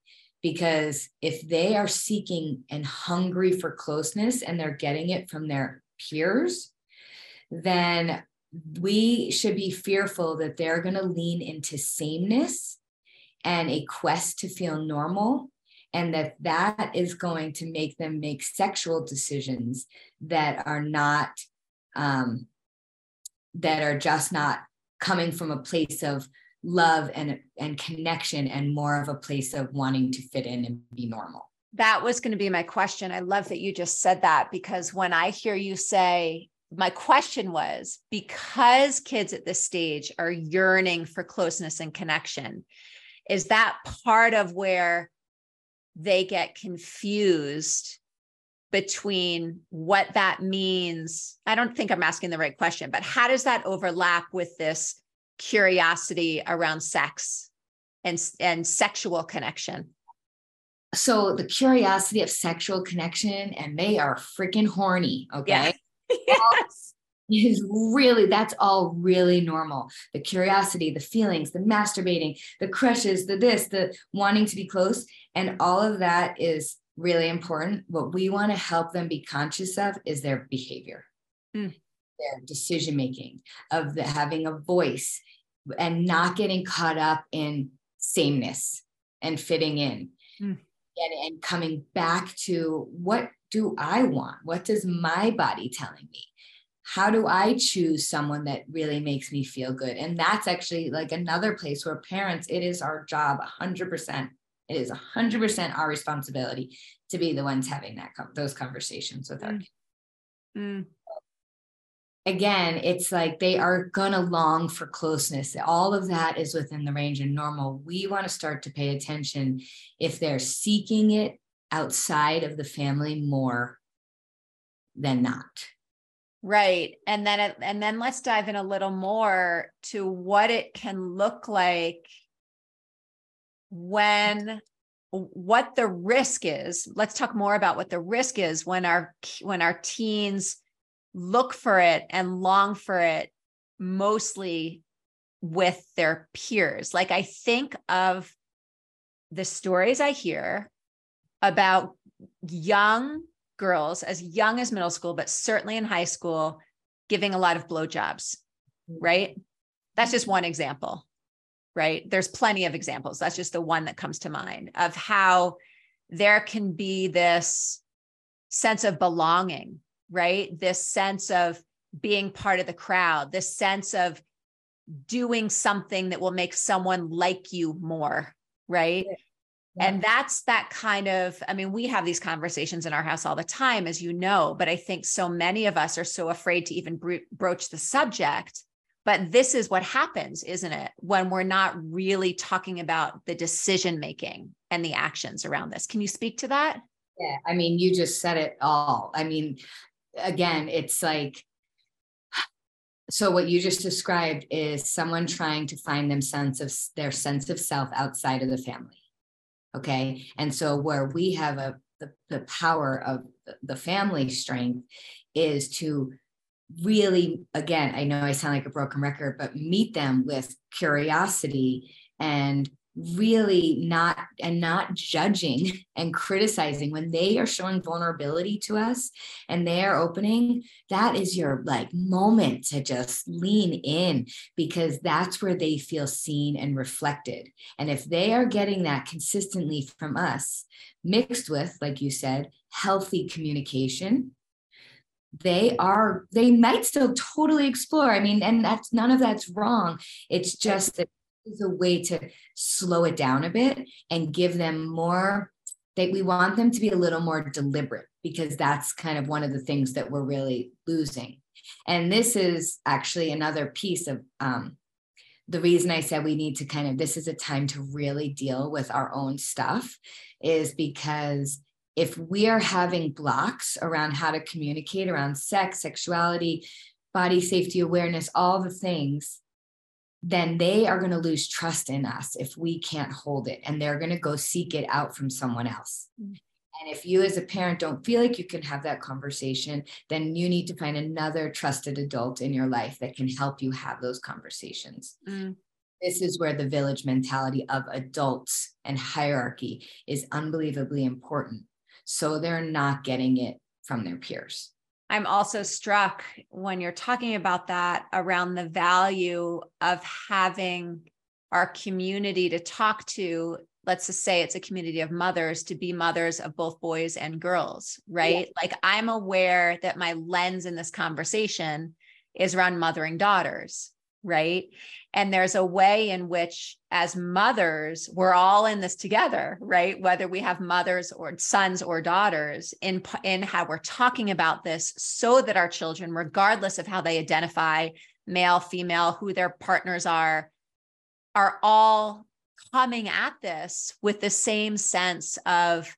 [0.44, 5.84] Because if they are seeking and hungry for closeness and they're getting it from their
[6.10, 6.72] peers
[7.52, 8.24] then
[8.80, 12.80] we should be fearful that they're going to lean into sameness
[13.44, 15.51] and a quest to feel normal
[15.94, 19.88] and that that is going to make them make sexual decisions
[20.22, 21.30] that are not
[21.96, 22.48] um,
[23.56, 24.60] that are just not
[25.00, 26.28] coming from a place of
[26.64, 30.80] love and and connection and more of a place of wanting to fit in and
[30.96, 31.50] be normal.
[31.74, 33.12] That was going to be my question.
[33.12, 37.52] I love that you just said that because when i hear you say my question
[37.52, 42.64] was because kids at this stage are yearning for closeness and connection
[43.30, 45.10] is that part of where
[45.96, 48.00] they get confused
[48.72, 51.38] between what that means.
[51.46, 54.96] I don't think i'm asking the right question but how does that overlap with this
[55.38, 57.50] curiosity around sex
[58.04, 59.90] and and sexual connection?
[60.94, 65.74] So the curiosity of sexual connection and they are freaking horny okay?
[66.28, 66.91] Yes.
[67.32, 73.38] Is really that's all really normal the curiosity the feelings the masturbating the crushes the
[73.38, 78.30] this the wanting to be close and all of that is really important what we
[78.30, 81.06] want to help them be conscious of is their behavior
[81.56, 81.74] mm
[82.22, 83.42] their decision making,
[83.72, 85.22] of the, having a voice,
[85.78, 88.84] and not getting caught up in sameness
[89.22, 90.10] and fitting in.
[90.42, 90.58] Mm.
[90.98, 94.38] And, and coming back to what do I want?
[94.44, 96.24] What does my body telling me?
[96.94, 99.98] How do I choose someone that really makes me feel good?
[99.98, 104.30] And that's actually like another place where parents, it is our job 100%.
[104.68, 106.78] It is 100% our responsibility
[107.10, 109.60] to be the ones having that those conversations with our mm.
[109.60, 109.72] kids.
[110.58, 110.86] Mm
[112.26, 115.56] again, it's like they are going to long for closeness.
[115.66, 117.82] All of that is within the range of normal.
[117.86, 119.62] We want to start to pay attention
[120.00, 121.40] if they're seeking it
[121.72, 123.80] outside of the family more
[124.96, 125.66] than not.
[126.44, 126.96] Right.
[127.06, 131.16] And then it, and then let's dive in a little more to what it can
[131.16, 132.08] look like
[133.70, 134.60] when
[135.12, 136.88] what the risk is.
[136.96, 140.58] Let's talk more about what the risk is when our when our teens
[141.14, 143.30] look for it and long for it
[143.78, 144.82] mostly
[145.42, 146.94] with their peers.
[146.94, 148.32] Like I think of
[149.32, 150.70] the stories I hear
[151.42, 151.96] about
[152.48, 153.24] young
[153.62, 156.60] girls, as young as middle school, but certainly in high school,
[157.08, 158.36] giving a lot of blowjobs,
[158.90, 159.00] mm-hmm.
[159.00, 159.40] right?
[159.96, 161.08] That's just one example,
[161.76, 162.10] right?
[162.10, 163.20] There's plenty of examples.
[163.20, 165.58] That's just the one that comes to mind of how
[166.10, 167.82] there can be this
[168.50, 169.80] sense of belonging
[170.12, 170.60] right?
[170.60, 171.60] This sense of
[172.00, 174.22] being part of the crowd, this sense of
[175.08, 178.36] doing something that will make someone like you more,
[178.68, 179.06] right?
[179.76, 179.86] Yeah.
[179.86, 183.38] And that's that kind of, I mean, we have these conversations in our house all
[183.38, 186.66] the time, as you know, but I think so many of us are so afraid
[186.66, 188.60] to even bro- broach the subject.
[189.06, 190.92] But this is what happens, isn't it?
[190.98, 195.88] When we're not really talking about the decision making and the actions around this.
[195.88, 196.82] Can you speak to that?
[197.18, 199.12] Yeah, I mean, you just said it all.
[199.16, 199.58] I mean,
[200.18, 201.44] again, it's like,
[203.10, 207.50] so what you just described is someone trying to find them sense of their sense
[207.50, 209.01] of self outside of the family.
[209.76, 210.28] Okay.
[210.38, 213.24] And so where we have a the, the power of
[213.64, 214.84] the family strength
[215.36, 216.12] is to
[216.84, 221.94] really again i know i sound like a broken record but meet them with curiosity
[222.20, 226.92] and really not and not judging and criticizing.
[226.92, 229.12] When they are showing vulnerability to us
[229.48, 235.42] and they are opening that is your like moment to just lean in because that's
[235.42, 237.50] where they feel seen and reflected.
[237.78, 240.66] And if they are getting that consistently from us
[241.04, 244.32] mixed with like you said healthy communication
[245.40, 248.12] they are they might still totally explore.
[248.12, 250.00] I mean and that's none of that's wrong.
[250.30, 251.08] It's just that
[251.46, 252.20] is a way to
[252.56, 255.52] slow it down a bit and give them more
[255.96, 259.44] that we want them to be a little more deliberate because that's kind of one
[259.44, 261.42] of the things that we're really losing.
[261.88, 264.78] And this is actually another piece of um,
[265.52, 268.30] the reason i said we need to kind of this is a time to really
[268.30, 269.98] deal with our own stuff
[270.42, 271.62] is because
[271.96, 276.66] if we are having blocks around how to communicate around sex sexuality
[277.14, 279.41] body safety awareness all the things
[280.24, 283.82] then they are going to lose trust in us if we can't hold it and
[283.82, 286.08] they're going to go seek it out from someone else.
[286.22, 286.38] Mm.
[286.82, 290.36] And if you as a parent don't feel like you can have that conversation, then
[290.36, 294.02] you need to find another trusted adult in your life that can help you have
[294.02, 295.18] those conversations.
[295.28, 295.56] Mm.
[296.02, 301.64] This is where the village mentality of adults and hierarchy is unbelievably important.
[302.06, 304.72] So they're not getting it from their peers.
[305.12, 311.02] I'm also struck when you're talking about that around the value of having
[311.52, 313.58] our community to talk to.
[313.86, 317.42] Let's just say it's a community of mothers to be mothers of both boys and
[317.42, 318.48] girls, right?
[318.48, 318.54] Yeah.
[318.62, 321.94] Like I'm aware that my lens in this conversation
[322.34, 323.92] is around mothering daughters,
[324.24, 324.66] right?
[325.14, 330.00] And there's a way in which, as mothers, we're all in this together, right?
[330.00, 334.94] Whether we have mothers or sons or daughters, in, in how we're talking about this,
[334.98, 337.90] so that our children, regardless of how they identify,
[338.28, 340.52] male, female, who their partners are,
[341.36, 342.26] are all
[342.72, 345.96] coming at this with the same sense of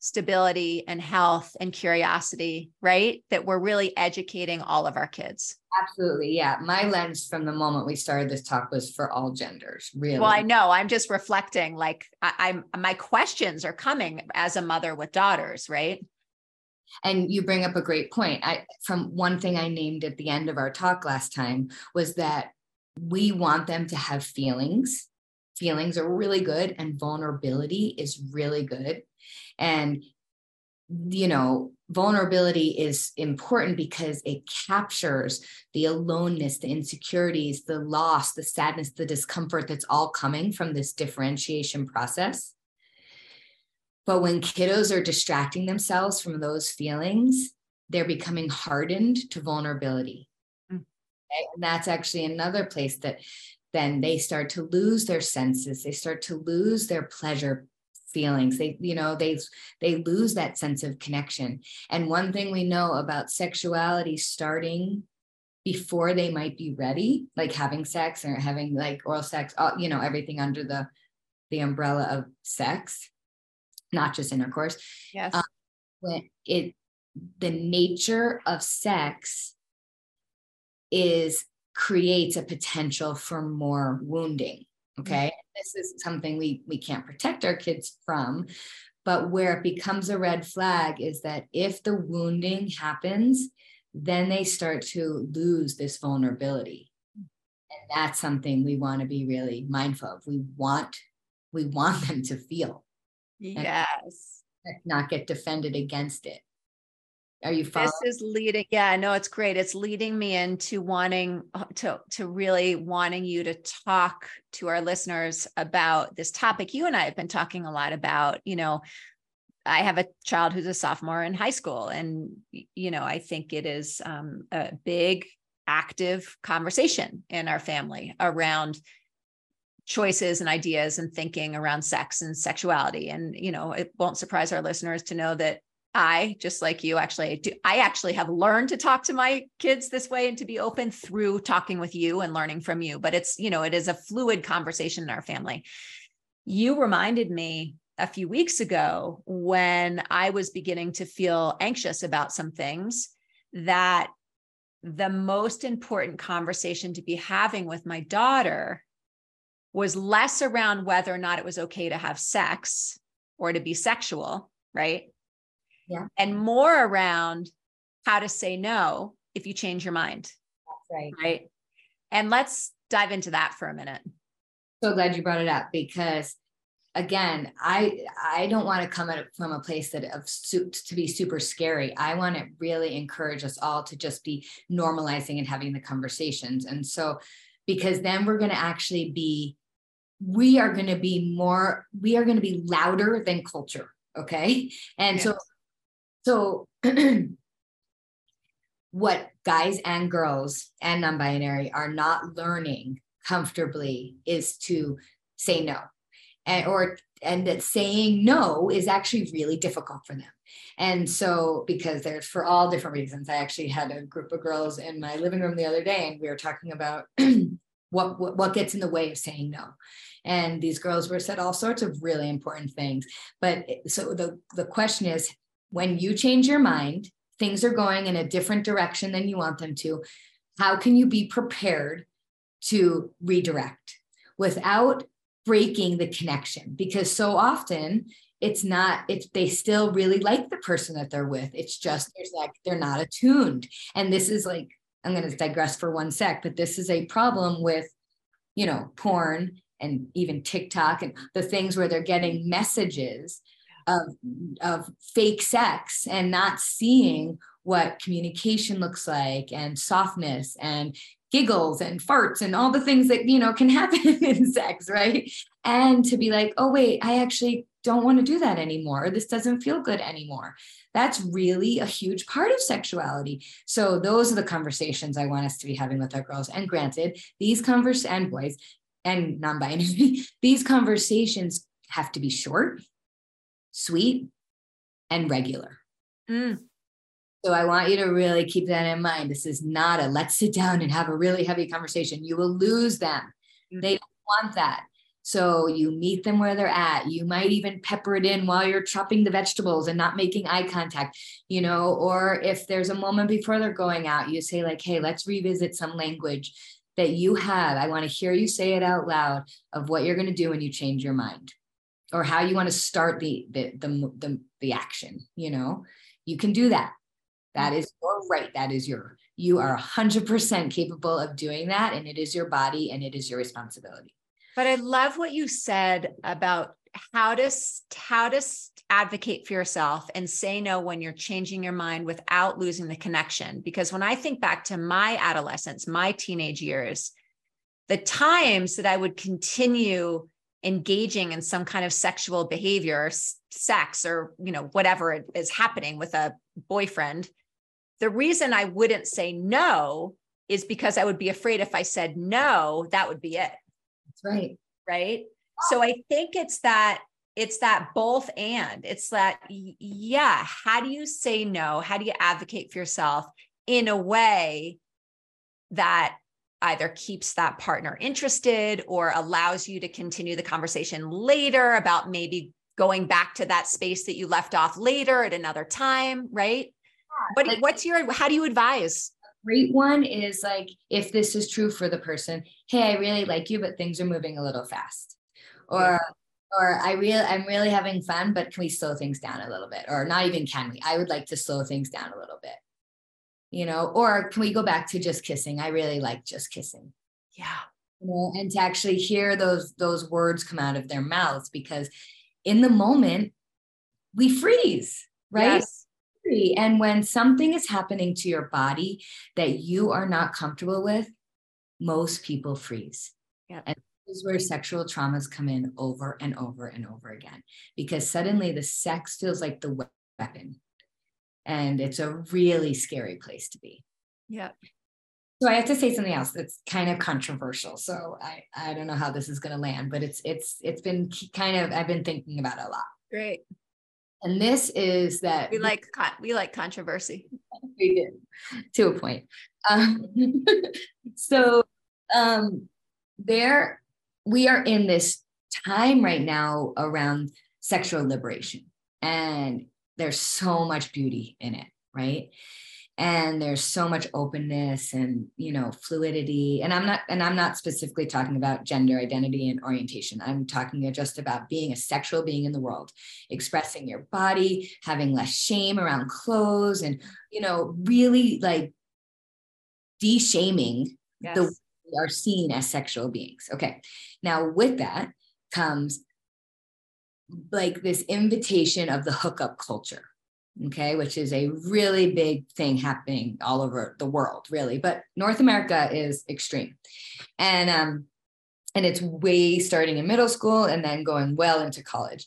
[0.00, 3.24] stability and health and curiosity, right?
[3.30, 5.56] That we're really educating all of our kids.
[5.82, 6.36] Absolutely.
[6.36, 6.56] Yeah.
[6.62, 10.20] My lens from the moment we started this talk was for all genders, really.
[10.20, 10.70] Well, I know.
[10.70, 15.68] I'm just reflecting, like, I, I'm my questions are coming as a mother with daughters,
[15.68, 16.04] right?
[17.04, 18.46] And you bring up a great point.
[18.46, 22.14] I from one thing I named at the end of our talk last time was
[22.14, 22.52] that
[22.98, 25.08] we want them to have feelings.
[25.58, 29.02] Feelings are really good and vulnerability is really good.
[29.58, 30.02] And
[30.88, 38.42] you know, vulnerability is important because it captures the aloneness, the insecurities, the loss, the
[38.42, 42.54] sadness, the discomfort that's all coming from this differentiation process.
[44.06, 47.50] But when kiddos are distracting themselves from those feelings,
[47.90, 50.28] they're becoming hardened to vulnerability.
[50.72, 50.76] Mm.
[50.76, 51.46] Okay?
[51.54, 53.20] And that's actually another place that
[53.74, 57.66] then they start to lose their senses, they start to lose their pleasure
[58.12, 59.38] feelings they you know they
[59.80, 65.02] they lose that sense of connection and one thing we know about sexuality starting
[65.64, 69.88] before they might be ready like having sex or having like oral sex all, you
[69.88, 70.88] know everything under the
[71.50, 73.10] the umbrella of sex
[73.92, 74.76] not just intercourse.
[75.12, 75.34] Yes.
[75.34, 75.42] Um,
[76.00, 76.74] when it
[77.38, 79.54] the nature of sex
[80.90, 81.44] is
[81.74, 84.64] creates a potential for more wounding.
[85.00, 85.32] Okay.
[85.58, 88.46] This is something we we can't protect our kids from.
[89.04, 93.48] But where it becomes a red flag is that if the wounding happens,
[93.94, 96.90] then they start to lose this vulnerability.
[97.16, 100.26] And that's something we want to be really mindful of.
[100.26, 100.96] We want
[101.52, 102.84] we want them to feel
[103.38, 104.42] Yes.
[104.84, 106.40] Not get defended against it.
[107.44, 107.92] Are you following?
[108.02, 108.64] This is leading.
[108.70, 109.56] Yeah, no, it's great.
[109.56, 114.80] It's leading me into wanting uh, to to really wanting you to talk to our
[114.80, 116.74] listeners about this topic.
[116.74, 118.80] You and I have been talking a lot about, you know,
[119.64, 122.38] I have a child who's a sophomore in high school, and
[122.74, 125.24] you know, I think it is um, a big,
[125.68, 128.80] active conversation in our family around
[129.86, 134.52] choices and ideas and thinking around sex and sexuality and you know it won't surprise
[134.52, 135.60] our listeners to know that
[135.94, 139.88] i just like you actually do i actually have learned to talk to my kids
[139.88, 143.14] this way and to be open through talking with you and learning from you but
[143.14, 145.64] it's you know it is a fluid conversation in our family
[146.44, 152.32] you reminded me a few weeks ago when i was beginning to feel anxious about
[152.32, 153.08] some things
[153.52, 154.08] that
[154.82, 158.84] the most important conversation to be having with my daughter
[159.72, 162.98] was less around whether or not it was okay to have sex
[163.38, 165.12] or to be sexual, right?
[165.88, 166.06] Yeah.
[166.18, 167.50] And more around
[168.04, 170.30] how to say no if you change your mind.
[170.90, 171.12] Right.
[171.22, 171.50] Right.
[172.10, 174.00] And let's dive into that for a minute.
[174.82, 176.34] So glad you brought it up because
[176.94, 180.94] again, I I don't want to come at it from a place that of to
[180.94, 181.96] be super scary.
[181.96, 186.64] I want to really encourage us all to just be normalizing and having the conversations.
[186.64, 187.18] And so
[187.66, 189.56] because then we're going to actually be
[190.24, 194.68] we are going to be more we are going to be louder than culture okay
[194.98, 195.36] and so
[196.28, 196.66] so
[198.90, 204.98] what guys and girls and non-binary are not learning comfortably is to
[205.36, 205.78] say no.
[206.44, 210.30] And or and that saying no is actually really difficult for them.
[210.76, 214.78] And so because there's for all different reasons i actually had a group of girls
[214.78, 217.06] in my living room the other day and we were talking about
[217.90, 219.64] what, what what gets in the way of saying no.
[220.26, 223.06] And these girls were said all sorts of really important things.
[223.40, 225.34] But so the the question is
[225.70, 229.58] when you change your mind things are going in a different direction than you want
[229.58, 230.02] them to.
[230.58, 232.04] How can you be prepared
[232.62, 234.00] to redirect
[234.36, 235.04] without
[235.46, 236.74] breaking the connection?
[236.74, 238.06] Because so often
[238.40, 241.50] it's not it's they still really like the person that they're with.
[241.54, 243.68] It's just there's like they're not attuned.
[243.94, 244.68] And this is like
[245.04, 247.86] i'm going to digress for one sec but this is a problem with
[248.56, 253.40] you know porn and even TikTok and the things where they're getting messages
[253.88, 254.14] of,
[254.60, 260.96] of fake sex and not seeing what communication looks like and softness and
[261.30, 265.30] giggles and farts and all the things that you know can happen in sex right?
[265.64, 269.08] And to be like oh wait i actually don't want to do that anymore.
[269.08, 270.56] This doesn't feel good anymore.
[270.92, 273.42] That's really a huge part of sexuality.
[273.66, 276.48] So those are the conversations i want us to be having with our girls.
[276.48, 278.56] And granted these converse and boys
[279.04, 282.82] and non-binary these conversations have to be short
[283.70, 284.28] sweet
[285.10, 285.78] and regular
[286.30, 286.58] mm.
[287.44, 289.30] So I want you to really keep that in mind.
[289.30, 292.24] This is not a let's sit down and have a really heavy conversation.
[292.24, 293.22] You will lose them.
[293.72, 293.80] Mm-hmm.
[293.80, 294.82] They don't want that.
[295.22, 297.06] So you meet them where they're at.
[297.10, 300.66] You might even pepper it in while you're chopping the vegetables and not making eye
[300.66, 304.80] contact, you know, or if there's a moment before they're going out, you say, like,
[304.80, 306.54] hey, let's revisit some language
[306.96, 307.76] that you have.
[307.76, 310.50] I want to hear you say it out loud of what you're going to do
[310.50, 311.52] when you change your mind
[312.12, 315.84] or how you want to start the the the, the, the action, you know.
[316.24, 316.92] You can do that
[317.58, 318.54] that is your right.
[318.54, 321.92] That is your, you are 100% capable of doing that.
[321.92, 324.14] And it is your body and it is your responsibility.
[324.54, 326.74] But I love what you said about
[327.12, 327.50] how to
[327.96, 328.40] how to
[328.88, 333.60] advocate for yourself and say no when you're changing your mind without losing the connection
[333.60, 337.12] because when i think back to my adolescence my teenage years
[337.88, 340.26] the times that i would continue
[340.64, 343.10] engaging in some kind of sexual behavior
[343.50, 346.34] sex or you know whatever is happening with a
[346.68, 347.28] boyfriend
[348.00, 350.14] the reason I wouldn't say no
[350.48, 353.50] is because I would be afraid if I said no, that would be it.
[354.06, 354.58] That's right.
[354.88, 355.24] Right.
[355.68, 357.02] So I think it's that
[357.36, 362.12] it's that both and it's that yeah how do you say no how do you
[362.18, 363.26] advocate for yourself
[363.64, 364.78] in a way
[365.70, 366.16] that
[366.62, 372.52] either keeps that partner interested or allows you to continue the conversation later about maybe
[372.76, 376.72] going back to that space that you left off later at another time right
[377.34, 379.12] what, like, what's your, how do you advise?
[379.44, 383.50] Great one is like, if this is true for the person, hey, I really like
[383.50, 385.16] you, but things are moving a little fast.
[385.68, 386.58] Or, yeah.
[386.58, 389.68] or I really, I'm really having fun, but can we slow things down a little
[389.68, 389.86] bit?
[389.88, 390.80] Or not even can we?
[390.84, 392.52] I would like to slow things down a little bit.
[393.50, 395.58] You know, or can we go back to just kissing?
[395.58, 396.92] I really like just kissing.
[397.32, 397.60] Yeah.
[398.00, 401.88] You know, and to actually hear those those words come out of their mouths because
[402.44, 403.32] in the moment
[404.14, 405.56] we freeze, right?
[405.56, 405.86] Yes
[406.56, 409.04] and when something is happening to your body
[409.36, 411.08] that you are not comfortable with,
[411.80, 413.12] most people freeze.
[413.48, 413.60] Yeah.
[413.66, 413.76] And
[414.06, 417.42] this is where sexual traumas come in over and over and over again
[417.76, 419.86] because suddenly the sex feels like the
[420.18, 420.60] weapon.
[421.48, 423.82] And it's a really scary place to be.
[424.28, 424.50] Yeah.
[425.42, 427.76] So I have to say something else that's kind of controversial.
[427.76, 430.80] So I I don't know how this is going to land, but it's it's it's
[430.80, 432.84] been kind of I've been thinking about it a lot.
[433.10, 433.42] Great.
[434.22, 435.86] And this is that we like
[436.20, 437.28] we like controversy.
[437.78, 439.26] We do to a point.
[439.70, 440.06] Um,
[441.14, 441.62] so
[442.14, 442.68] um,
[443.18, 443.80] there
[444.26, 445.22] we are in this
[445.66, 447.30] time right now around
[447.60, 448.66] sexual liberation,
[449.02, 449.66] and
[449.98, 452.30] there's so much beauty in it, right?
[452.98, 457.56] and there's so much openness and you know fluidity and i'm not and i'm not
[457.56, 462.44] specifically talking about gender identity and orientation i'm talking just about being a sexual being
[462.44, 462.90] in the world
[463.30, 468.72] expressing your body having less shame around clothes and you know really like
[470.00, 471.36] de-shaming yes.
[471.36, 473.80] the we are seen as sexual beings okay
[474.22, 475.10] now with that
[475.52, 476.00] comes
[477.50, 480.04] like this invitation of the hookup culture
[480.66, 484.78] okay, which is a really big thing happening all over the world, really.
[484.78, 486.74] But North America is extreme.
[487.38, 488.06] And um,
[488.74, 492.26] and it's way starting in middle school and then going well into college.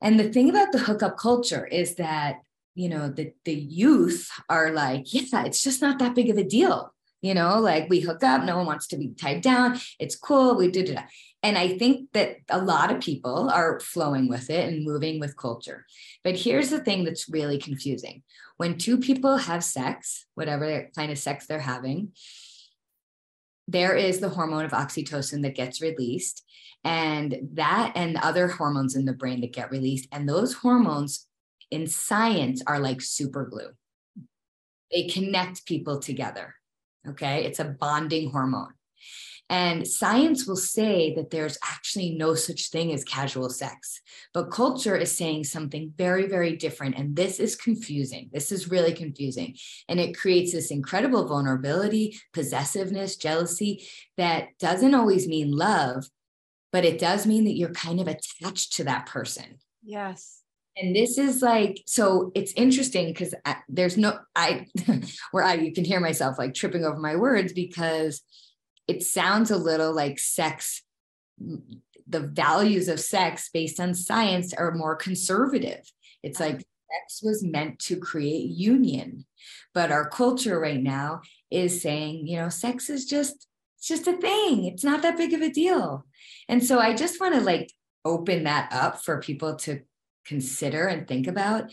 [0.00, 2.36] And the thing about the hookup culture is that,
[2.74, 6.44] you know, the, the youth are like, yeah, it's just not that big of a
[6.44, 6.94] deal.
[7.26, 9.80] You know, like we hook up, no one wants to be tied down.
[9.98, 10.54] It's cool.
[10.54, 11.00] We did it.
[11.42, 15.36] And I think that a lot of people are flowing with it and moving with
[15.36, 15.86] culture.
[16.22, 18.22] But here's the thing that's really confusing
[18.58, 22.12] when two people have sex, whatever kind of sex they're having,
[23.66, 26.44] there is the hormone of oxytocin that gets released,
[26.84, 30.06] and that and other hormones in the brain that get released.
[30.12, 31.26] And those hormones
[31.72, 33.70] in science are like super glue,
[34.92, 36.54] they connect people together.
[37.10, 37.44] Okay.
[37.44, 38.72] It's a bonding hormone.
[39.48, 44.00] And science will say that there's actually no such thing as casual sex,
[44.34, 46.96] but culture is saying something very, very different.
[46.96, 48.28] And this is confusing.
[48.32, 49.56] This is really confusing.
[49.88, 53.86] And it creates this incredible vulnerability, possessiveness, jealousy
[54.16, 56.06] that doesn't always mean love,
[56.72, 59.58] but it does mean that you're kind of attached to that person.
[59.84, 60.42] Yes.
[60.76, 63.34] And this is like so it's interesting because
[63.68, 64.66] there's no i
[65.30, 68.22] where i you can hear myself like tripping over my words because
[68.88, 70.82] it sounds a little like sex
[71.42, 71.60] mm,
[72.06, 75.90] the values of sex based on science are more conservative.
[76.22, 79.26] It's like sex was meant to create union.
[79.74, 83.46] But our culture right now is saying you know sex is just
[83.78, 84.64] it's just a thing.
[84.64, 86.06] It's not that big of a deal.
[86.48, 87.72] And so i just want to like
[88.04, 89.80] open that up for people to
[90.26, 91.72] consider and think about.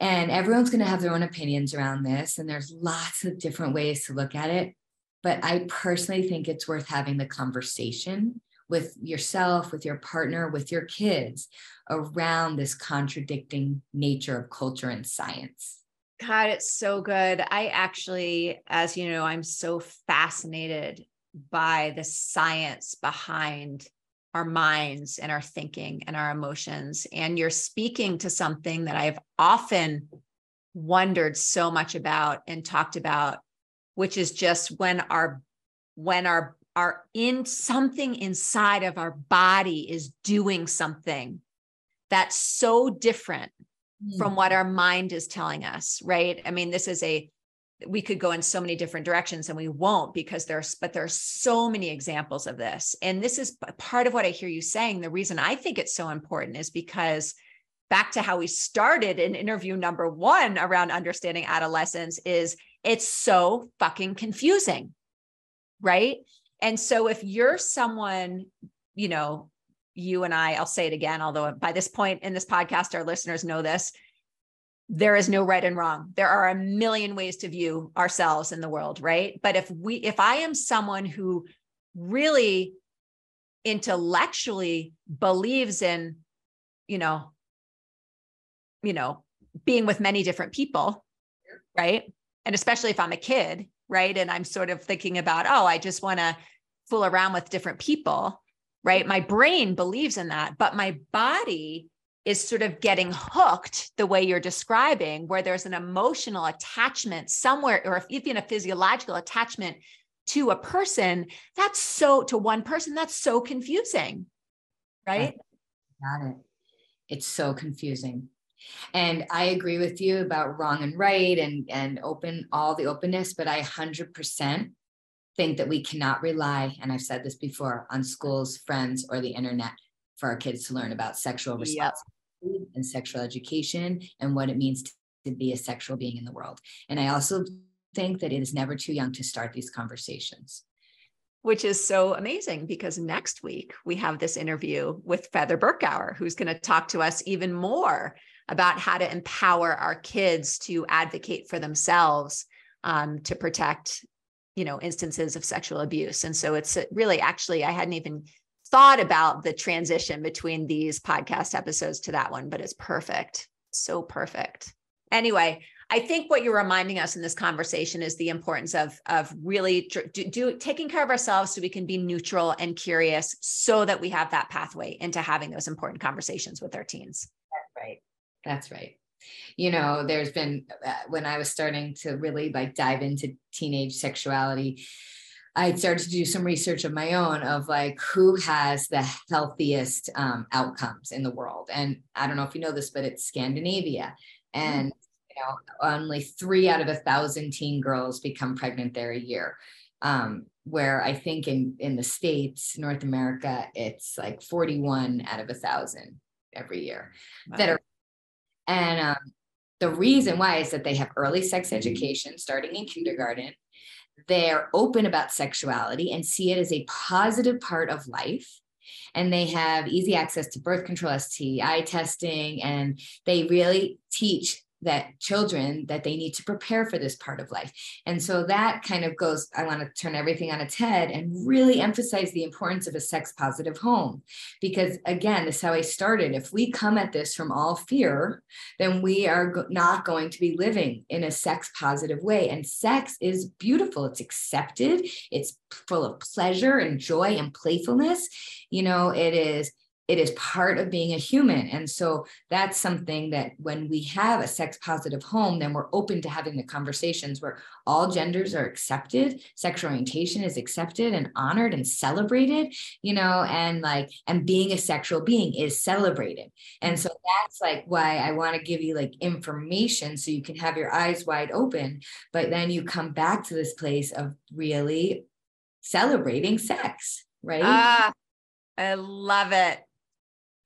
[0.00, 2.38] And everyone's going to have their own opinions around this.
[2.38, 4.74] And there's lots of different ways to look at it.
[5.22, 10.72] But I personally think it's worth having the conversation with yourself, with your partner, with
[10.72, 11.48] your kids
[11.88, 15.80] around this contradicting nature of culture and science.
[16.20, 17.40] God, it's so good.
[17.40, 21.04] I actually, as you know, I'm so fascinated
[21.50, 23.86] by the science behind
[24.34, 27.06] our minds and our thinking and our emotions.
[27.12, 30.08] And you're speaking to something that I've often
[30.74, 33.38] wondered so much about and talked about,
[33.94, 35.40] which is just when our
[35.94, 41.40] when our our in something inside of our body is doing something
[42.10, 43.52] that's so different
[44.04, 44.18] mm.
[44.18, 46.42] from what our mind is telling us, right?
[46.44, 47.30] I mean, this is a
[47.86, 51.14] we could go in so many different directions and we won't because there's but there's
[51.14, 52.94] so many examples of this.
[53.02, 55.00] And this is part of what i hear you saying.
[55.00, 57.34] The reason i think it's so important is because
[57.90, 63.70] back to how we started in interview number 1 around understanding adolescence is it's so
[63.78, 64.94] fucking confusing
[65.84, 66.16] right?
[66.62, 68.46] And so if you're someone
[68.96, 69.50] you know
[69.94, 73.04] you and I, I'll say it again, although by this point in this podcast, our
[73.04, 73.92] listeners know this
[74.88, 76.12] there is no right and wrong.
[76.14, 79.40] There are a million ways to view ourselves in the world right?
[79.42, 81.46] But if we if i am someone who
[81.96, 82.74] really
[83.64, 86.16] intellectually believes in
[86.86, 87.32] you know
[88.82, 89.24] you know
[89.64, 91.04] being with many different people
[91.76, 92.12] right?
[92.44, 94.16] And especially if i'm a kid right?
[94.16, 96.36] And i'm sort of thinking about oh i just want to
[96.90, 98.40] fool around with different people
[98.82, 99.06] right?
[99.06, 101.88] My brain believes in that but my body
[102.24, 107.82] is sort of getting hooked the way you're describing, where there's an emotional attachment somewhere,
[107.84, 109.76] or even a physiological attachment
[110.26, 114.26] to a person, that's so, to one person, that's so confusing.
[115.06, 115.36] Right?
[116.02, 116.36] Got it.
[117.10, 118.28] It's so confusing.
[118.94, 123.34] And I agree with you about wrong and right and, and open all the openness,
[123.34, 124.70] but I 100%
[125.36, 129.30] think that we cannot rely, and I've said this before, on schools, friends, or the
[129.30, 129.72] internet
[130.16, 132.13] for our kids to learn about sexual responsibility.
[132.74, 134.82] And sexual education and what it means
[135.24, 136.60] to be a sexual being in the world.
[136.88, 137.44] And I also
[137.94, 140.64] think that it is never too young to start these conversations.
[141.42, 146.34] Which is so amazing because next week we have this interview with Feather Berkower, who's
[146.34, 148.16] going to talk to us even more
[148.48, 152.46] about how to empower our kids to advocate for themselves
[152.82, 154.04] um, to protect
[154.56, 158.22] you know instances of sexual abuse and so it's really actually i hadn't even
[158.74, 163.46] thought about the transition between these podcast episodes to that one, but it's perfect.
[163.70, 164.74] So perfect.
[165.12, 169.32] Anyway, I think what you're reminding us in this conversation is the importance of of
[169.44, 173.84] really do, do, taking care of ourselves so we can be neutral and curious so
[173.84, 177.28] that we have that pathway into having those important conversations with our teens.
[177.52, 177.98] That's right.
[178.44, 178.98] That's right.
[179.56, 183.94] You know, there's been uh, when I was starting to really like dive into teenage
[183.94, 184.84] sexuality,
[185.56, 190.10] I started to do some research of my own of like who has the healthiest
[190.16, 191.68] um, outcomes in the world.
[191.72, 194.16] And I don't know if you know this, but it's Scandinavia.
[194.54, 194.66] Mm-hmm.
[194.66, 194.92] And
[195.30, 199.56] you know, only three out of a thousand teen girls become pregnant there a year.
[200.02, 205.48] Um, where I think in in the states, North America, it's like 41 out of
[205.50, 206.20] a thousand
[206.52, 207.12] every year
[207.48, 207.56] wow.
[207.58, 207.80] that are.
[208.66, 209.32] And um,
[209.80, 213.52] the reason why is that they have early sex education starting in kindergarten
[214.28, 218.60] they're open about sexuality and see it as a positive part of life.
[219.14, 225.18] And they have easy access to birth control STI testing and they really teach that
[225.20, 227.72] children that they need to prepare for this part of life.
[228.06, 231.46] And so that kind of goes, I want to turn everything on its head and
[231.46, 234.22] really emphasize the importance of a sex positive home.
[234.60, 236.34] Because again, this is how I started.
[236.34, 238.42] If we come at this from all fear,
[238.78, 242.48] then we are not going to be living in a sex positive way.
[242.48, 248.28] And sex is beautiful, it's accepted, it's full of pleasure and joy and playfulness.
[248.70, 249.72] You know, it is
[250.06, 251.66] it is part of being a human.
[251.68, 256.20] And so that's something that when we have a sex positive home, then we're open
[256.22, 261.72] to having the conversations where all genders are accepted, sexual orientation is accepted and honored
[261.72, 266.50] and celebrated, you know, and like, and being a sexual being is celebrated.
[266.82, 270.56] And so that's like why I want to give you like information so you can
[270.56, 272.00] have your eyes wide open.
[272.30, 275.24] But then you come back to this place of really
[275.80, 277.62] celebrating sex, right?
[277.64, 278.12] Ah,
[278.76, 279.80] I love it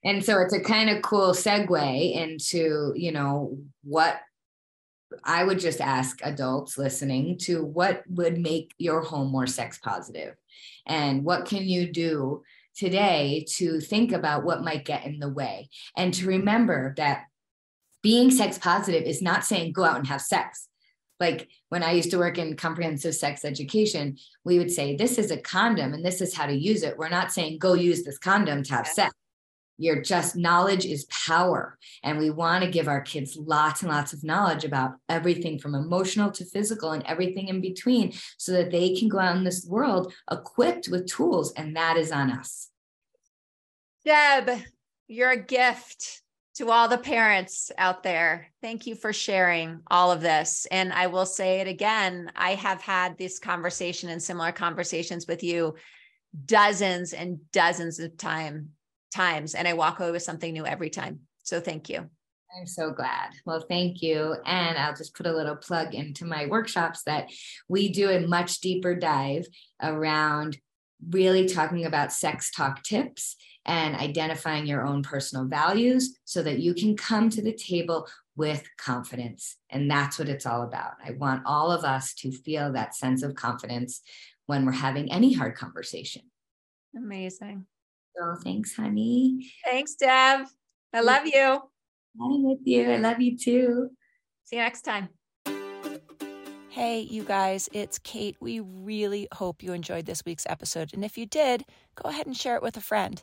[0.04, 4.20] and so it's a kind of cool segue into you know what
[5.24, 10.34] i would just ask adults listening to what would make your home more sex positive
[10.86, 12.42] and what can you do
[12.76, 17.24] today to think about what might get in the way and to remember that
[18.02, 20.68] being sex positive is not saying go out and have sex
[21.20, 25.30] like when I used to work in comprehensive sex education, we would say, This is
[25.30, 26.96] a condom and this is how to use it.
[26.96, 29.12] We're not saying go use this condom to have sex.
[29.78, 31.78] You're just knowledge is power.
[32.02, 35.76] And we want to give our kids lots and lots of knowledge about everything from
[35.76, 39.64] emotional to physical and everything in between so that they can go out in this
[39.64, 41.52] world equipped with tools.
[41.52, 42.70] And that is on us.
[44.04, 44.62] Deb,
[45.06, 46.22] you're a gift
[46.56, 48.48] to all the parents out there.
[48.60, 50.66] Thank you for sharing all of this.
[50.72, 55.44] And I will say it again I have had this conversation and similar conversations with
[55.44, 55.76] you
[56.46, 58.70] dozens and dozens of time
[59.14, 61.20] times and I walk away with something new every time.
[61.42, 62.08] So thank you.
[62.58, 63.30] I'm so glad.
[63.44, 64.36] Well, thank you.
[64.46, 67.30] And I'll just put a little plug into my workshops that
[67.68, 69.46] we do a much deeper dive
[69.82, 70.58] around
[71.10, 73.36] really talking about sex talk tips
[73.66, 78.66] and identifying your own personal values so that you can come to the table with
[78.78, 79.56] confidence.
[79.68, 80.92] And that's what it's all about.
[81.04, 84.00] I want all of us to feel that sense of confidence
[84.46, 86.22] when we're having any hard conversation.
[86.96, 87.66] Amazing.
[88.18, 89.46] So thanks, honey.
[89.64, 90.46] Thanks, Deb.
[90.92, 91.60] I love you.
[92.20, 92.90] I'm with you.
[92.90, 93.90] I love you too.
[94.44, 95.08] See you next time.
[96.70, 98.36] Hey, you guys, it's Kate.
[98.40, 100.92] We really hope you enjoyed this week's episode.
[100.92, 101.64] And if you did,
[101.94, 103.22] go ahead and share it with a friend.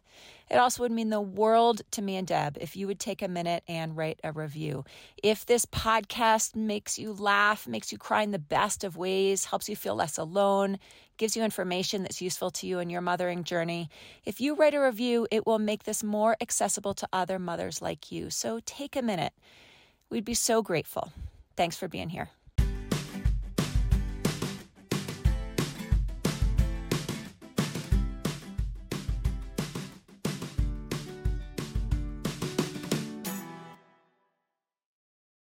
[0.49, 3.27] It also would mean the world to me and Deb if you would take a
[3.27, 4.83] minute and write a review.
[5.21, 9.69] If this podcast makes you laugh, makes you cry in the best of ways, helps
[9.69, 10.79] you feel less alone,
[11.17, 13.89] gives you information that's useful to you in your mothering journey,
[14.25, 18.11] if you write a review, it will make this more accessible to other mothers like
[18.11, 18.31] you.
[18.31, 19.33] So take a minute.
[20.09, 21.13] We'd be so grateful.
[21.55, 22.31] Thanks for being here.